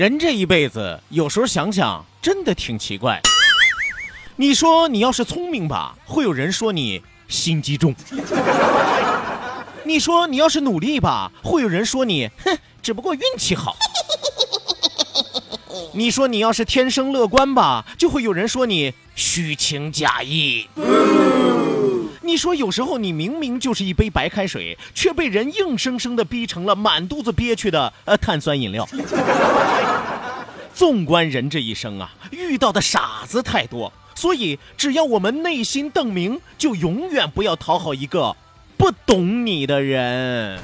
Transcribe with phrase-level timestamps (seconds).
[0.00, 3.20] 人这一辈子，有时候想想，真的挺奇怪。
[4.36, 7.92] 你说你要是聪明吧，会有人说你心机重；
[9.84, 13.74] 你说你要是努力吧，会有人说你哼，只不过运气好；
[15.92, 20.66] 你说你要是天生乐观吧，就会有人说你虚情假意。
[22.30, 28.88] 你说有时候你明明就是一杯白开水，却被人硬生生的逼成了满肚子憋屈的呃碳酸饮料。
[30.72, 38.36] 纵观人这一生啊，遇到的傻子太多，所以只要我们内心澄明，就永远不要讨好一个
[38.76, 40.60] 不懂你的人。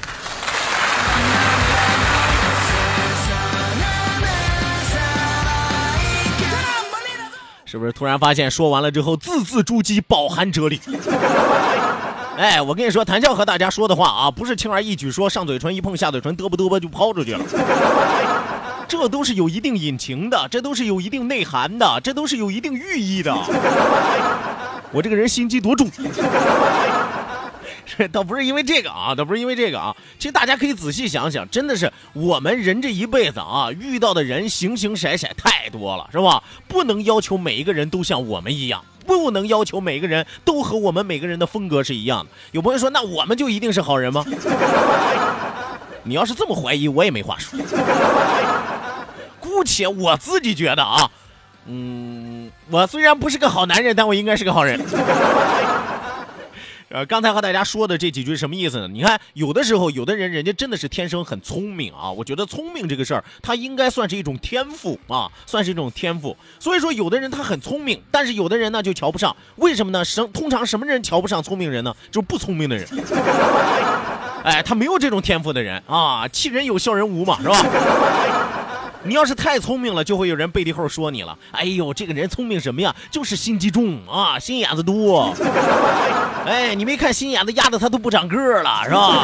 [7.69, 10.79] 是不是突然发现说完了之后字字珠玑，饱含哲理？
[12.37, 17.41] 哎，我跟你说，谈笑和大家说的话啊，不是轻而易举说上嘴唇一碰下嘴唇嘚啵嘚啵就抛出去了，
[18.87, 23.35] 这都是有一定隐情的，这都是有一定内涵的，这都是有一定寓意的。
[24.93, 25.89] 我这个人心机多重。
[28.11, 29.95] 倒不是因为这个啊，倒不是因为这个啊。
[30.19, 36.43] 其实大家可以仔细想想，真的是我们人这一辈子啊，遇到的人形形色色太多了，是吧？
[36.67, 42.31] 不能要求每一个人都像我们一样，不能要求每个人都和我们每个人的风格是一样的。
[42.51, 44.25] 有朋友说，那我们就一定是好人吗？
[46.03, 47.59] 你要是这么怀疑，我也没话说。
[49.39, 51.09] 姑且我自己觉得啊，
[51.65, 54.79] 嗯，我虽然不是个好男人，但我应该是个好人。
[56.97, 58.87] 呃，刚才和大家说的这几句什么意思呢？
[58.87, 62.09] 你看，有的时候，有的人人家真的是天生很聪明啊。
[62.09, 66.35] 我觉得聪明这个事儿，他应该算是一种天赋啊，算是一种天赋。
[66.59, 69.35] 所以说，有的人他很聪明，但是有的人呢就瞧不上。
[69.57, 70.03] 为什么呢？
[70.03, 71.95] 什通常什么人瞧不上聪明人呢？
[72.09, 72.87] 就是不聪明的人。
[74.43, 77.63] 哎，他没有这种天赋的人啊，气人有笑人无嘛，是吧？
[79.07, 81.37] 你要是太聪明了，就会有人背地后说你了。
[81.51, 82.93] 哎呦，这个人聪明什么呀？
[83.09, 85.33] 就是心机重啊，心眼子多。
[86.45, 89.23] 哎，你没看心眼子压的他都不长个了，是吧？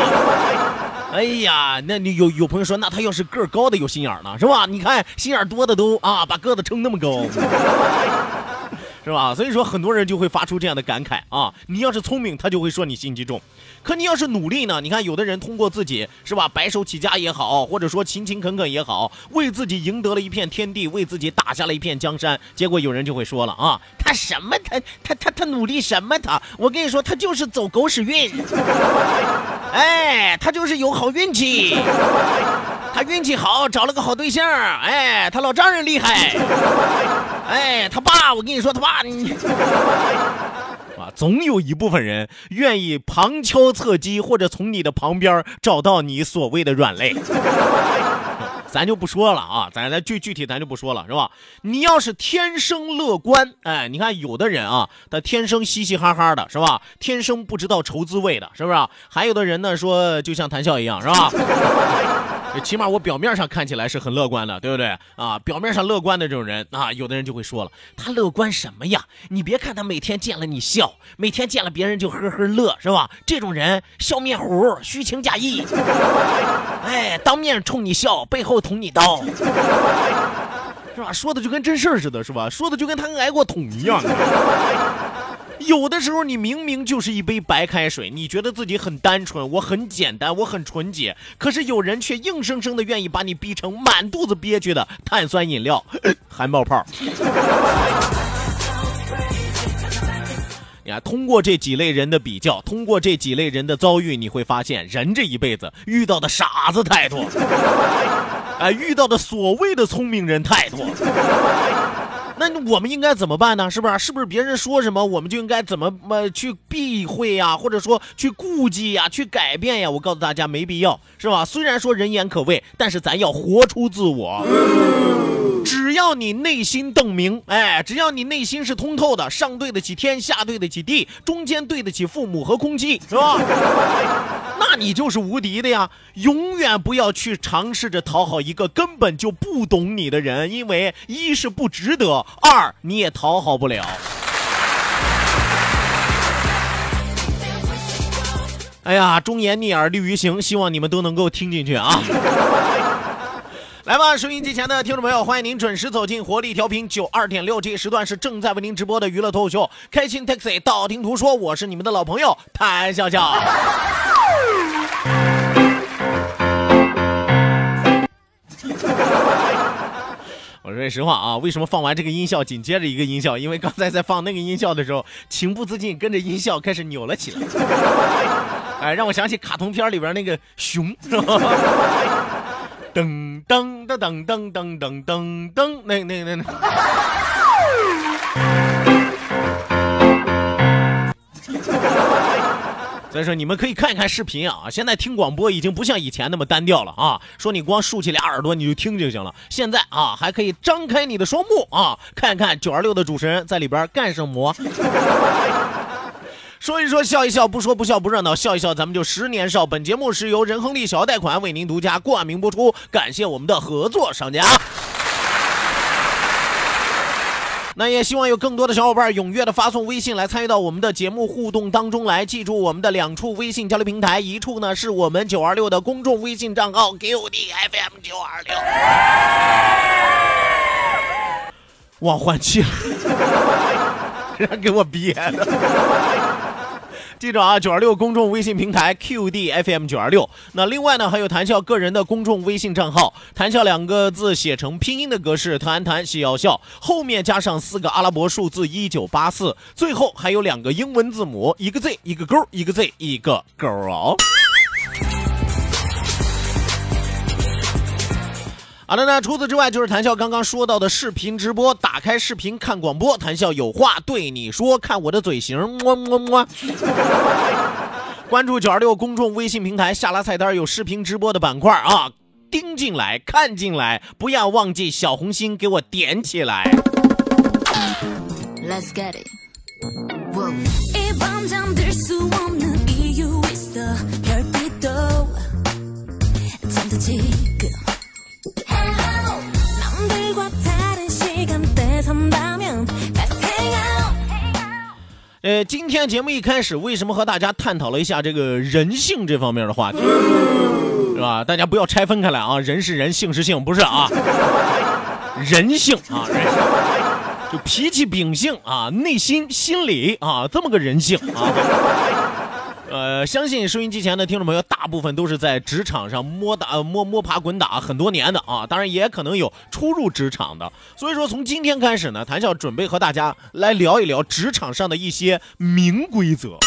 [1.13, 4.66] 哎呀，那你有有朋友说，那他要是个高的有心眼呢，是吧？
[4.66, 7.25] 你看心眼多的都啊，把个子撑那么高。
[9.03, 9.36] 是吧？
[9.36, 11.53] 所以说很多人就会发出这样的感慨啊！
[11.68, 13.38] 你要是聪明，他就会说你心机重；
[13.84, 14.80] 可你要是努力呢？
[14.80, 22.40] 你看有的人通过自己是吧，白手起家也好，或者说勤勤恳恳也好，为自己赢得了一片天地，为自己打下了一片江山。
[22.56, 26.42] 结果有人就会说了啊，他什么他他他他努力什么他？
[26.58, 28.31] 我跟你说，他就是走狗屎运，
[29.74, 31.75] 哎，他就是有好运气。
[32.94, 34.48] 他运气好，找了个好对象
[34.81, 36.36] 哎，他老丈人厉害，
[37.50, 39.31] 哎，他爸，我跟你说，他爸，你
[40.98, 47.16] 啊，总有一部分人愿意旁敲侧击，或者从你的旁边找到你所谓的软肋。
[48.70, 51.30] 咱就不说了啊，咱咱具具体咱就不说了，是吧？
[51.62, 56.81] 你要是天生乐观，哎，你看有的人啊，他天生嘻嘻哈哈的，是吧？
[57.00, 58.88] 天生不知道愁滋味的，是不是？
[59.10, 61.31] 还有的人呢，说就像谈笑一样，是吧？
[62.63, 65.39] 起码我表面上看起来是很乐观的，对不对啊？
[65.39, 69.03] 表面上乐观的这种人啊，有的人就会说了，他乐观什么呀？
[69.29, 73.09] 你别看他每天见了你笑，每天见了别人就呵呵乐，是吧？
[73.25, 75.65] 这种人笑面虎，虚情假意，
[76.85, 79.23] 哎，当面冲你笑，背后捅你刀，
[80.95, 81.11] 是吧？
[81.11, 82.50] 说的就跟真事儿似的，是吧？
[82.50, 84.01] 说的就跟他挨过捅一样。
[85.68, 95.83] 有的时候，你明明就是一杯白开水，你觉得自己很单纯，我很简单，我很纯洁，可是有人却硬生生的愿意把你逼成满肚子憋屈的碳酸饮料，
[96.27, 96.86] 还冒泡。
[100.86, 107.25] 你看，通过这几类人的比较，通过这几类人的遭遇，你会发现，人这一辈子遇到的傻子太多，
[108.60, 110.86] 哎，遇到的所谓的聪明人太多。
[112.50, 113.69] 那我们应该怎么办呢？
[113.69, 114.00] 是不是？
[114.00, 119.90] 是不是别人说什么，我们就应该怎么么去避讳呀，或者说去顾忌呀，去改变呀？
[119.90, 121.45] 我告诉大家，没必要，是吧？
[121.45, 124.45] 虽然说人言可畏，但是咱要活出自我。
[125.65, 133.39] 只要你内心澄明，哎，只要你内心是通透的，上对得起天，下对得起地，中间对得起父母和空气，是吧？
[134.60, 135.89] 那你就是无敌的呀！
[136.15, 143.86] 永远不要去尝试着讨好一个根本就不懂你的人，因为一是不值得，二你也讨好不了。
[148.83, 152.01] 哎呀，忠言逆耳利于行，希望你们都能够听进去啊！
[153.85, 163.33] 来吧，收音机前的听众朋友，欢迎您准时走进活力调频九二点六，这时段是正在为您直播的娱乐脱口秀《开心 Taxi》，道听途说，我是你们的老朋友谭笑笑。
[170.63, 173.38] 我说实话啊，为什么放完这个音效，紧接着一个音效？
[173.38, 177.41] 因为刚才在放那个音效的时候，情不自禁跟着音效开始扭了起来。
[178.79, 181.38] 哎，让我想起卡通片里边那个熊，是吧？
[182.94, 186.44] 噔噔噔噔噔噔噔噔噔，那那那那。
[193.10, 194.69] 所以说，你们可以看一看视频啊。
[194.72, 197.22] 现在听广播已经不像以前那么单调了啊。
[197.38, 199.34] 说你光竖起俩耳朵你就听就行了。
[199.50, 204.56] 现在啊，还可以张开你的双目啊，看看九二六的主持人在里边干什么。
[206.63, 209.65] 说一说，笑一笑，不说不笑不热闹，笑一笑，咱们就十年少。
[209.65, 214.45] 本节目是由仁亨利小额贷款为您独家冠名播出，感谢我们的合作商家。
[217.75, 222.25] 那也希望有更多的小伙伴踊跃的发送微信来参与到我们的节目互动当中来。
[222.25, 228.56] 记住我们的两处微信交流平台，一处呢是我们九二六的公众微信账号 QDFM 九二六。
[232.00, 232.68] 忘换气了，
[234.39, 236.52] 让给我憋的。
[237.24, 240.30] 记着啊，九二六公众微信平台 QDFM 九二六。
[240.52, 254.18] 那另外呢，还有谈笑个人的公众微信账号，谈笑两个字写成拼音的格式，谈谈笑笑，后面加上四个阿拉伯数字一九八四，最后还有两个英文字母，一个 Z 一个勾，一个 Z 一个勾哦。
[258.94, 266.48] 好的呢，除此之外就是谈笑刚刚说到的视频直播，打开视频看广播，谈笑有话对你说，看我的嘴型，么么么。
[268.30, 272.12] 关注九二六公众微信平台，下拉菜单有视频直播的板块啊，
[272.51, 276.72] 盯进来看进来，不要忘记小红心给我点起来。
[278.62, 279.25] Let's get it.
[295.41, 299.97] 呃，今天节目一开始，为什么和大家探讨了一下这个人性这方面的话题，
[301.13, 301.44] 是吧？
[301.44, 304.09] 大家不要拆分开来啊，人是人，性是性，不是啊？
[305.38, 306.53] 人性啊，人性，
[307.51, 312.23] 就脾气秉性啊，内心心理啊，这么个人性啊。
[312.93, 320.71] 呃，相信收音机前的听众朋友，大部分都是在职场上摸打、摸摸爬滚打很多年的啊，当然也可能有初入职场的。
[320.95, 326.59] 所以说，从今天开始呢，谭笑准备和大家来聊一聊职场上的一些明规则。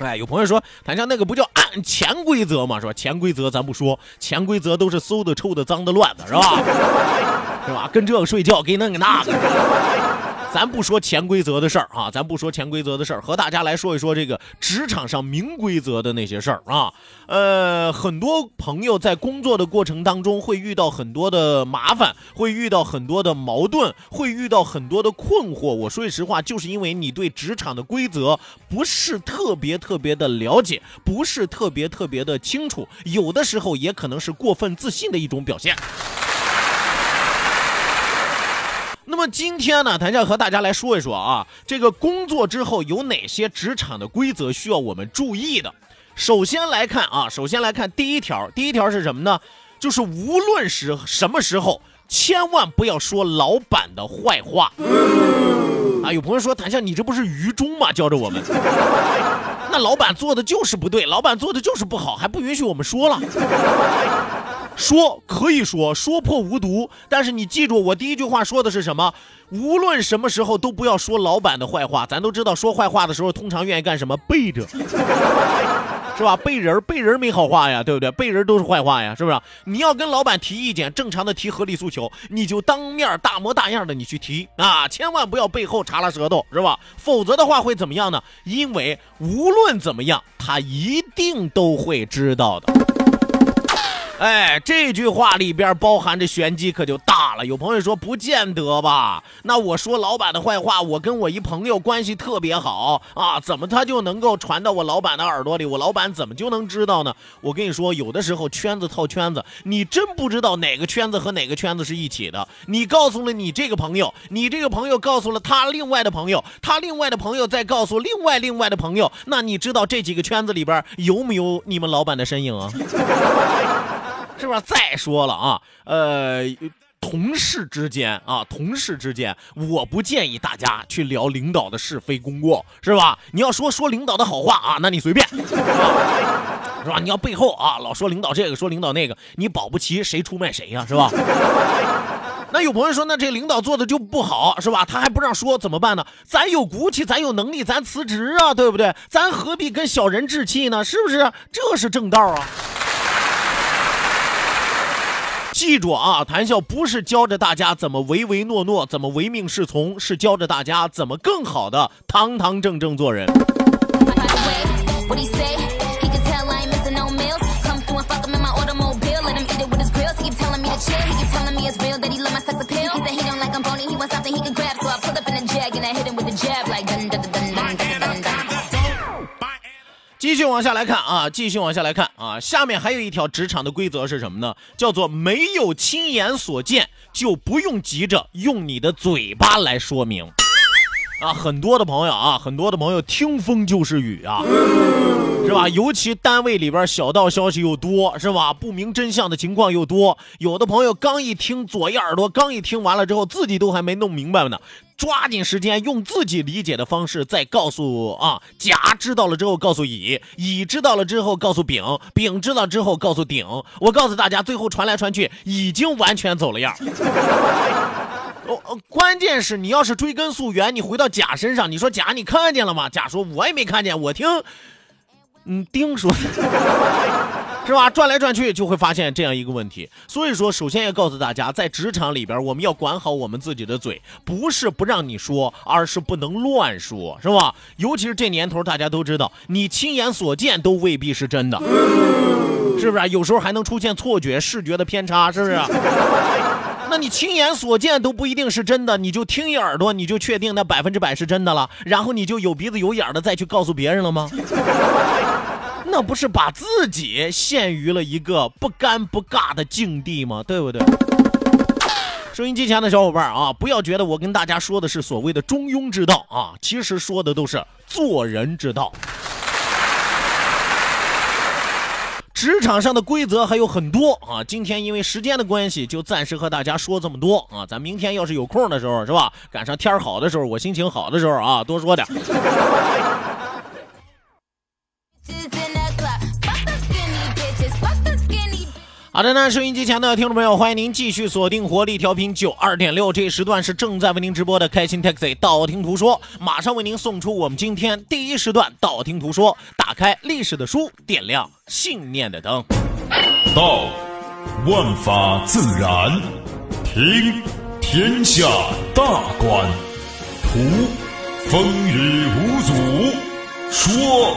[0.00, 2.78] 哎，有朋友说，谭笑那个不叫按潜规则吗？
[2.78, 2.92] 是吧？
[2.92, 6.62] 潜规则咱不说，潜规则都是馊的、臭的、脏的、乱的，是吧？
[7.66, 7.88] 是吧？
[7.90, 10.11] 跟这个睡觉，给那个那个。
[10.52, 16.92] 咱不说潜规则的事儿啊，咱不说潜规则的事儿，和大家来说一说这个职场上明规则的那些事儿啊。
[17.26, 25.72] 呃，很多朋友在工作的过程当中会遇到很多的麻烦，会遇到很多的矛盾，会遇到很多的困惑。
[25.72, 35.74] 我说句实话，就是因为你对职场的规则不是特别特别的了解，不是特别特别的清楚，有的时候也可能是过分自信的一种表现。
[39.04, 45.72] 那么今天呢，谭笑和大家来说一说啊，这个工作之后有哪些职场的规则需要我们注意的？
[46.16, 49.38] 首先来看啊，首先来看第一条，第一条是什么呢？
[49.78, 54.72] 就是无论是什么时候，千万不要说老板的坏话。
[56.02, 57.92] 啊，有朋友说谭笑，你这不是愚忠吗？
[57.92, 58.42] 教着我们，
[59.70, 63.20] 那老板做的就是不对，老板做的就是不好，还不允许我们说了。
[64.76, 66.88] 说可以说，说破无毒。
[67.08, 69.12] 但是你记住，我第一句话说的是什么？
[69.50, 72.06] 无论什么时候都不要说老板的坏话。
[72.06, 74.16] 咱都知道，说坏话的时候通常愿意干什么？
[74.16, 74.66] 背着，
[76.16, 76.36] 是吧？
[76.36, 78.10] 背人，背人没好话呀，对不对？
[78.12, 79.40] 背人都是坏话呀，是不是？
[79.64, 86.78] 你要跟老板提意见，正常的提合理诉求，你就当面大模大样的你去提啊，千万不要背后插了舌头，是吧？
[86.96, 88.22] 否则的话会怎么样呢？
[88.44, 92.72] 因为无论怎么样，他一定都会知道的。
[94.22, 97.44] 哎，这句话里边包含着玄机，可就大了。
[97.44, 99.24] 有朋友说不见得吧？
[99.42, 105.64] 那我说老板的坏话，我跟我一朋友关系特别好啊，怎么他就能够传到我老板的耳朵里？
[105.64, 107.12] 我老板怎么就能知道呢？
[107.40, 112.46] 我跟你说，有的时候圈子套圈子，你真不知道哪个圈子和哪个圈子是一起的。
[112.66, 122.70] 你告诉了你这个朋友，你这个朋友告诉了他另外的朋友，他另外的朋友再告诉另外另外的朋友，那你知道这几个圈子里边有没有你们老板的身影啊？
[124.42, 124.60] 是吧？
[124.60, 126.42] 再说了啊，呃，
[127.00, 133.16] 同事之间啊，同事之间，我不建议大家去聊领导的是非功过，是吧？
[133.30, 135.54] 你要说说领导的好话啊，那你随便，是
[136.90, 136.98] 吧？
[137.00, 141.08] 你要背后啊，老说领导这个，说领导那个，你保不齐谁出卖谁呀，是吧？
[142.52, 144.84] 那有朋友说，那这领导做的就不好，是吧？
[144.84, 146.04] 他还不让说，怎么办呢？
[146.24, 148.92] 咱有骨气，咱有能力，咱辞职啊，对不对？
[149.08, 150.82] 咱何必跟小人置气呢？
[150.84, 151.32] 是不是？
[151.52, 152.48] 这是正道啊！
[155.52, 163.26] 记住啊，谈笑不是教着大家怎么唯唯诺诺，怎么唯命是从，是教着大家怎么更好的堂堂正正做人。
[180.42, 184.56] 继续往下来看啊，继续往下来看啊，下面还有一条职场的规则是什么呢？
[184.76, 190.28] 叫做没有亲眼所见，就不用急着用你的嘴巴来说明。
[191.20, 194.42] 啊，很多的朋友啊，很多的朋友听风就是雨啊，
[195.46, 195.68] 是吧？
[195.68, 198.52] 尤其单位里边小道消息又多，是吧？
[198.52, 204.58] 不明真相的情况又多，有的朋友刚一听，左一耳朵刚一听完了之后，自己都还没弄明白呢。
[205.02, 211.82] 抓紧时间用自己理解的方式再告诉啊甲知道了之后告诉乙，乙知道了之后告诉丙，
[212.14, 213.44] 丙知道之后告诉丁。
[213.80, 216.72] 我告诉大家，最后传来传去，已经完全走了样。
[218.46, 222.88] 哦，关键是你要是追根溯源，你回到甲身上，你说甲你看见了吗？
[222.88, 224.28] 甲说我也没看见，我听，
[225.46, 226.14] 嗯，丁说。
[227.64, 227.88] 是吧？
[227.88, 229.88] 转来转去就会发现这样一个问题。
[230.08, 237.54] 所以说，首先要告诉大家，在职场里边，我们要管好我们自己的嘴，不是不让你说，而是不能乱说，是吧？
[237.76, 241.58] 尤其是这年头，大家都知道，你亲眼所见都未必是真的，
[242.78, 243.08] 是不是？
[243.10, 245.60] 有时候还能出现错觉、视觉的偏差，是不是？
[246.90, 254.28] 那你亲眼所见都不一定是真的，你就听一耳朵，你就确定那百分之百是真的了，然后你就有鼻子有眼的再去告诉别人了吗？
[255.94, 260.42] 那不是把自己陷于了一个不尴不尬的境地吗？
[260.42, 260.80] 对不对？
[262.32, 268.90] 收音机前的小伙伴啊，不要觉得我跟大家说的是所谓的中庸之道啊，其实说的都是做人之道。
[272.32, 277.66] 职场上的规则还有很多啊，今天因为时间的关系，就暂时和大家说这么多啊。
[277.66, 279.30] 咱明天要是有空的时候，是吧？
[279.50, 282.08] 赶上天好的时候，我心情好的时候啊，多说点。
[289.14, 302.64] 好的呢，收音机前的听众朋友，欢迎您继续锁定活力调频九二点六，这一时段是正在为您直播的开心 Taxi 道听途说，马上为您送出我们今天第一时段道听途说，打开历史的书，点亮信念的灯。
[303.54, 303.84] 道，
[304.66, 306.18] 万法自然；
[306.82, 307.42] 听，
[307.82, 308.48] 天下
[308.94, 309.04] 大
[309.38, 309.68] 观；
[310.42, 310.58] 图，
[311.50, 312.72] 风雨无阻；
[313.70, 314.36] 说，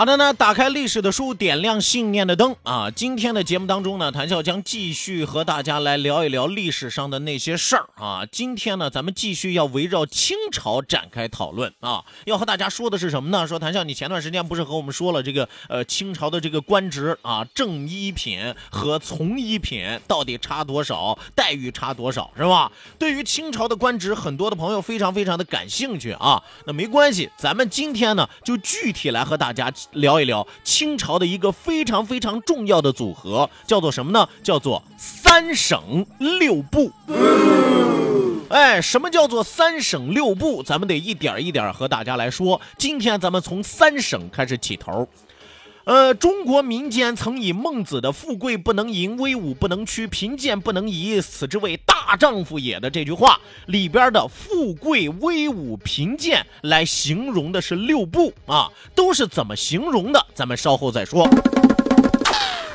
[0.00, 2.90] 好的呢，打开历史的书，点亮信念的灯啊！
[2.90, 8.24] 今天的节目当中呢，谭笑将继续和大家来聊一聊历史上的那些事儿啊。
[8.32, 12.02] 今天呢，咱们继续要围绕清朝展开讨论啊。
[12.24, 13.46] 要和大家说的是什么呢？
[13.46, 22.72] 说谭笑，你前段时间不是和我们说了这个呃清朝的这个官职啊，正一品和从一品到底差多少，待遇差多少是吧？
[22.98, 26.42] 对于清朝的官职，很多的朋友非常非常的感兴趣啊。
[26.64, 29.70] 那没关系，咱们今天呢就具体来和大家。
[29.92, 34.28] 聊一聊清朝的一个非常非常重要的组合，叫做什么呢？
[34.42, 36.90] 叫做三省六部。
[38.48, 40.62] 哎，什么叫做三省六部？
[40.62, 42.60] 咱们得一点一点和大家来说。
[42.76, 45.06] 今天咱们从三省开始起头。
[45.90, 60.24] 呃，中国民间曾以孟子的“富贵不能淫，威武不能屈，贫贱不能移，此之谓大丈夫也”的这句话里边的富贵、威武、贫贱来形容的是六部啊，都是怎么形容的？
[60.32, 61.28] 咱们稍后再说。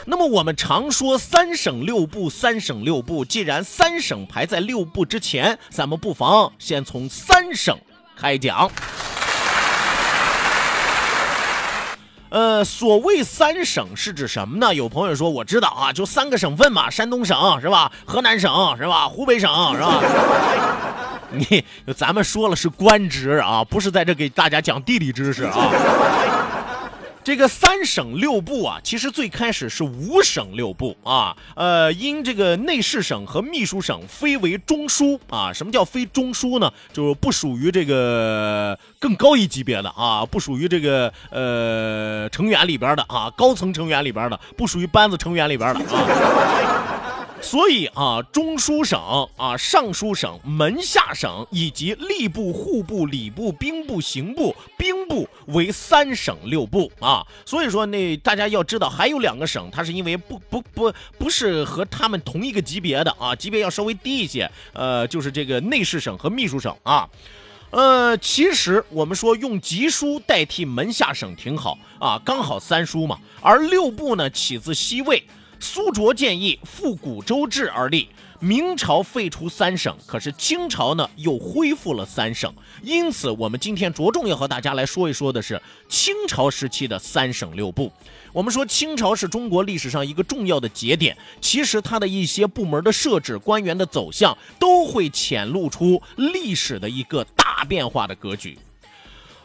[0.05, 3.23] 那么我们常说三省六部，三省六部。
[3.23, 7.77] 既然三省排在六部之前，咱们不妨先从三省
[8.17, 8.69] 开讲。
[12.29, 14.73] 呃，所谓三省是指什么呢？
[14.73, 17.91] 有朋友说我知道啊，就三个省份嘛，山东省是吧？
[18.05, 19.07] 河南省是吧？
[19.07, 20.01] 湖北省是吧？
[21.31, 21.63] 你
[21.95, 25.69] 咱们说了是官职啊，不是在这给大家讲地理知识啊。
[27.25, 35.51] 这个三省六部啊，其实最开始是五省六部啊，呃，因这个内侍省和秘书省非为中枢啊。
[35.51, 36.71] 什么叫非中枢呢？
[36.93, 47.14] 就是不属于这个更高一级别的啊，不属于这个呃成员里边的啊，高层成员里边的，不属于班子成员里边的啊。
[47.41, 48.99] 所以啊，中书省
[49.37, 57.25] 啊、尚书省、门下省以及吏部、户部、礼部、兵部、刑部、兵部为三省六部啊。
[57.45, 64.49] 所以说，那大家要知道，还有两个省，它是因为不不不不是和他们同一个级别的啊，级别要稍微低一些。
[64.73, 67.07] 呃，就是这个内侍省和秘书省啊。
[67.69, 73.19] 呃，其实我们说用集书代替门下省挺好啊，刚好三书嘛。
[73.41, 75.21] 而六部呢，起自西魏。
[75.59, 78.07] 苏卓建议复古州制而立，
[78.39, 87.91] 明朝废除三省，可是清朝呢又恢复了三省，因此我们今天着重要和大家来说一说的是清朝时期的三省六部。
[88.31, 98.57] 我们说清朝是中国历史上一个重要的节点，其实它的一些部门的设置、官员的走向，都会显露出历史的一个大变化的格局。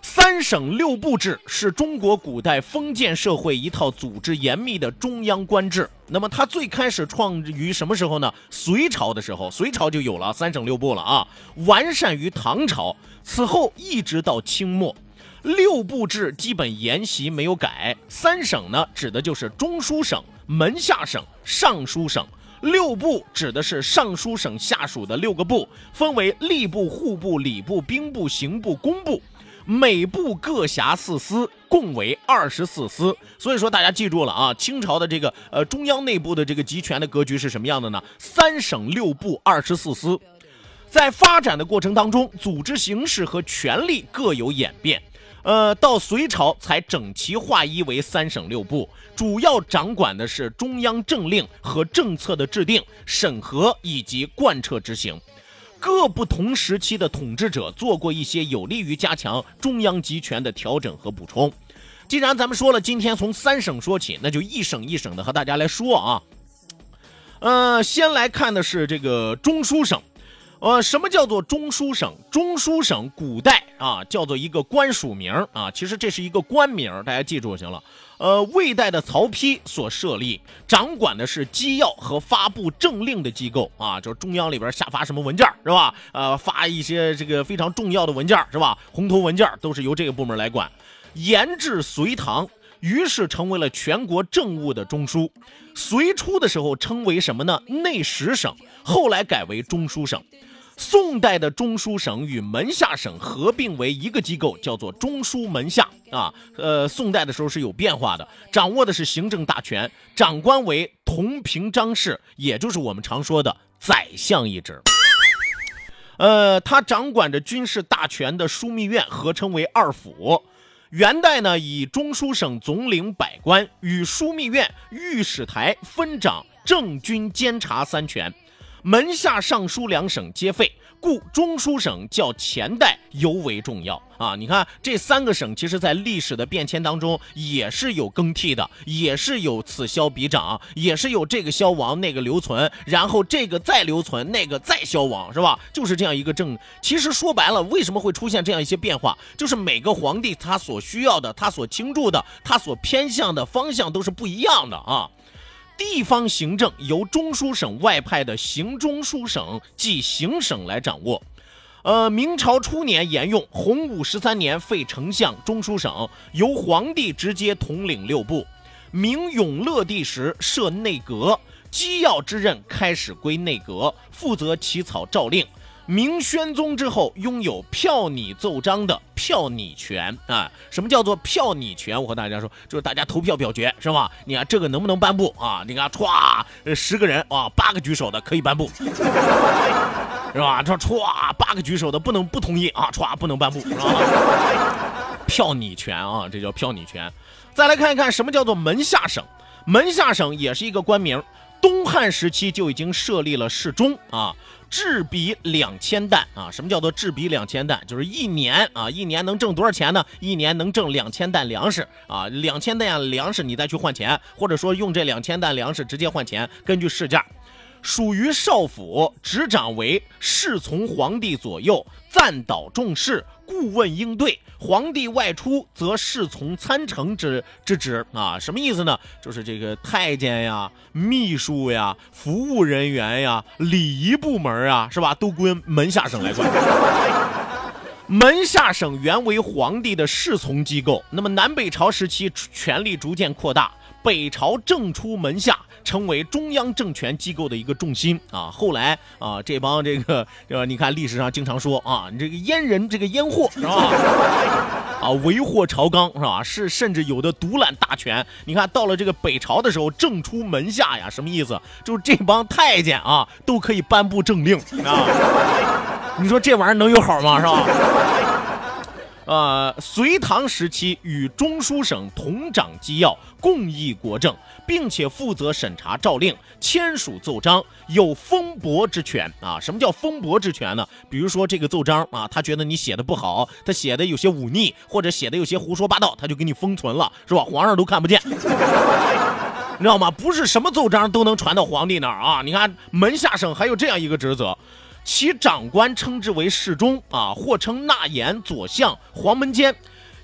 [0.03, 5.89] 三省六部制是中国古代封建社会一套组织严密的中央官制。
[6.09, 8.33] 那么它最开始创于什么时候呢？
[8.51, 11.29] 隋朝的时候，隋朝就有了三省六部了啊。
[11.67, 14.97] 完善于唐朝，此后一直到清末，
[15.43, 17.95] 六部制基本沿袭没有改。
[18.09, 22.25] 三省呢，指的就是中书省、门下省、尚书省；
[22.63, 29.21] 六部指的是尚书省下属的六个部，分为吏部、户部、礼部、兵部、刑部、工部。
[29.65, 33.17] 每部各辖四司，共为二十四司。
[33.39, 38.03] 所以说，大家记住了啊，清朝的这个呃中央内部的这个集权的格局是什么样的呢？
[38.19, 40.19] 三省六部二十四司，
[40.89, 45.03] 在发展的过程当中，组织形式和权力各有演变。
[45.43, 55.19] 呃，到隋朝才整齐划一为三省六部，主要掌管的是中央政令和政策的制定、审核以及贯彻执行。
[55.81, 61.51] 各不同时期的统治者做过一些有利于加强中央集权的调整和补充。
[62.07, 66.23] 既然咱们说了，今天从三省说起，那就一省一省的和大家来说啊。
[67.39, 70.01] 呃，先来看的是这个中书省。
[70.59, 72.13] 呃，什么叫做中书省？
[72.31, 77.83] 中书省古代啊叫做一个官署名啊，其实这是一个官名，大家记住就行了。
[78.19, 80.39] 呃，魏代的曹丕所设立，
[80.69, 85.95] 掌管的是机要和发布政令的机构啊，就是中央里边下发什么文件是吧？
[86.13, 88.77] 呃，发一些这个非常重要的文件是吧？
[88.93, 90.71] 红头文件都是由这个部门来管。
[91.15, 92.47] 延至隋唐，
[92.81, 95.31] 于是成为了全国政务的中枢。
[95.75, 97.63] 隋初的时候称为什么呢？
[97.67, 100.23] 内史省，后来改为中书省。
[100.81, 106.33] 宋代的中书省与门下省合并为一个机构，叫做中书门下啊。
[106.57, 114.81] 呃，宋代的时候是有变化的，掌握的是行政大权，长官为同平章事，也就是我们常说的宰相一职。
[116.17, 120.43] 呃，他掌管着军事大权的枢密院合称为二府。
[120.89, 128.33] 元代呢，以中书省总领百官，与枢密院、御史台分掌政军监察三权。
[128.83, 134.35] 门下尚书两省皆废，故中书省较前代尤为重要啊！
[134.37, 145.59] 你看这三个省，其实在历史的变迁当中也是有更替的，也是有此消彼长，也是有这个消亡，那个留存，然后这个再留存，那个再消亡，是吧？
[145.75, 146.59] 就是这样一个政。
[146.81, 149.17] 其实说白了，为什么会出现这样一些变化？
[149.37, 155.11] 就是每个皇帝他所需要的，他所倾注的，他所偏向的方向都是不一样的啊。
[155.81, 161.23] 地方行政由中书省外派的行中书省即行省来掌握，
[161.83, 168.47] 呃，明朝初年沿用，洪武十三年废丞相、中书省，由皇帝直接统领六部。
[168.91, 171.41] 明永乐帝时设内阁，
[171.71, 175.47] 机要之任开始归内阁，负责起草诏令。
[175.91, 180.49] 明宣宗之后，拥有票拟奏章的票拟权啊。
[180.71, 182.01] 什么叫做票拟权？
[182.01, 184.09] 我和大家说，就是大家投票表决，是吧？
[184.25, 185.65] 你看这个能不能颁布啊？
[185.67, 186.45] 你看，歘，
[186.77, 188.85] 十个人啊，八个举手的可以颁布，是
[190.39, 190.63] 吧？
[190.63, 193.85] 这歘，八个举手的不能不同意啊，歘，不能颁布，是吧？
[195.27, 197.13] 票拟权啊，这叫票拟权。
[197.53, 199.25] 再来看一看什么叫做门下省，
[199.65, 201.21] 门下省也是一个官名。
[201.61, 204.35] 东汉时期就已经设立了侍中啊，
[204.71, 206.51] 制比两千担啊。
[206.51, 207.81] 什么叫做制比两千担？
[207.87, 210.05] 就是一年啊，一年能挣多少钱呢？
[210.21, 217.25] 一年能挣两千担粮食啊，两千担粮食你再去换钱，或者说用这两千担粮食直接换钱，根据市价。
[217.83, 224.41] 属于少府，执掌为侍从皇帝左右，赞导重事，顾问应对。
[224.59, 228.39] 皇帝外出，则侍从参乘之之职啊。
[228.39, 228.99] 什么意思呢？
[229.23, 235.15] 就是这个太监呀、秘书呀、服务人员呀、礼仪部门啊，是吧？
[235.15, 236.51] 都归门下省来管。
[238.07, 243.71] 门下省原为皇帝的侍从机构，那么南北朝时期权力逐渐扩大。
[244.03, 248.51] 北朝正出门下，成为中央政权机构的一个重心啊。
[248.53, 250.65] 后来啊，这帮这个，对吧？
[250.65, 253.93] 你看历史上经常说啊，你这个阉人，这个阉货是吧？
[255.01, 256.43] 啊，为祸朝纲是吧？
[256.43, 258.25] 是甚至有的独揽大权。
[258.45, 261.61] 你看到了这个北朝的时候，正出门下呀，什么意思？
[261.85, 265.07] 就是这帮太监啊，都可以颁布政令啊。
[266.21, 267.39] 你说这玩意儿能有好吗？
[267.41, 267.67] 是吧？
[269.31, 279.61] 呃，隋唐时期与中书省同掌机要，共议国政，并且负责审查诏令、签署奏章，有封驳之权啊。
[279.61, 280.85] 什么叫封驳之权呢？
[281.09, 287.45] 比如说这个奏章啊，他觉得你写的不好，他写的有些忤逆，或者写的有些胡说八道，他就给你封存了，是吧？
[287.45, 290.11] 皇上都看不见， 你知道吗？
[290.11, 292.43] 不是什么奏章都能传到皇帝那儿啊。
[292.45, 294.59] 你看门下省还有这样一个职责。
[295.13, 299.75] 其长官称之为侍中啊，或称纳言、左相、黄门监，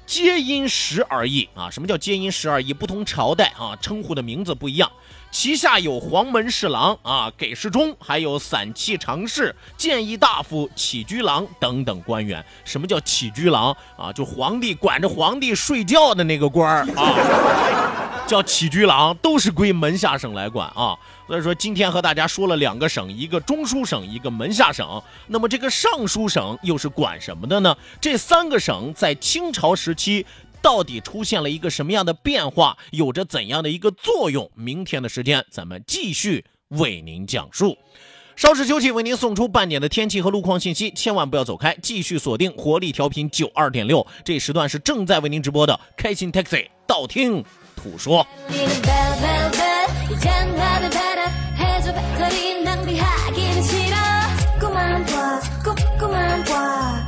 [0.07, 1.68] 皆因时而异啊。
[1.68, 2.72] 什么叫皆因时而异？
[2.72, 4.88] 不同朝代啊，称呼的名字不一样。
[5.33, 12.42] 旗下有黄门侍郎啊、给事中，还有散骑常侍、谏议大夫、起居郎等等官员。
[12.64, 14.12] 什么叫起居郎啊？
[14.12, 20.96] 就皇帝管着皇帝睡觉的那个官儿啊，叫起居郎，都是归门下省来管啊。
[21.27, 25.03] 所以说，今天和大家说了两个省，一个中书省，一个门下省。
[25.27, 27.77] 那么这个尚书省又是管什么的呢？
[28.01, 30.25] 这三个省在清朝时期
[30.62, 34.49] 到底出现了一个什么样的变化，有着怎样的一个作用？
[34.55, 37.77] 明天的时间，咱们继续为您讲述。
[38.37, 44.07] 稍事休息，为您送出半点的天气和路况信息，千万不要走开，继续锁定活力调频九二点六。
[44.23, 47.43] 这时段是正在为您直播的开心 Taxi，道听
[47.75, 48.25] 途说。
[50.11, 51.22] 이젠 나를 배려
[51.57, 51.92] 해줘.
[51.92, 53.96] 배터리 낭비하기는 싫어.
[54.59, 55.40] 자꾸만 봐
[55.75, 57.06] 자꾸만 봐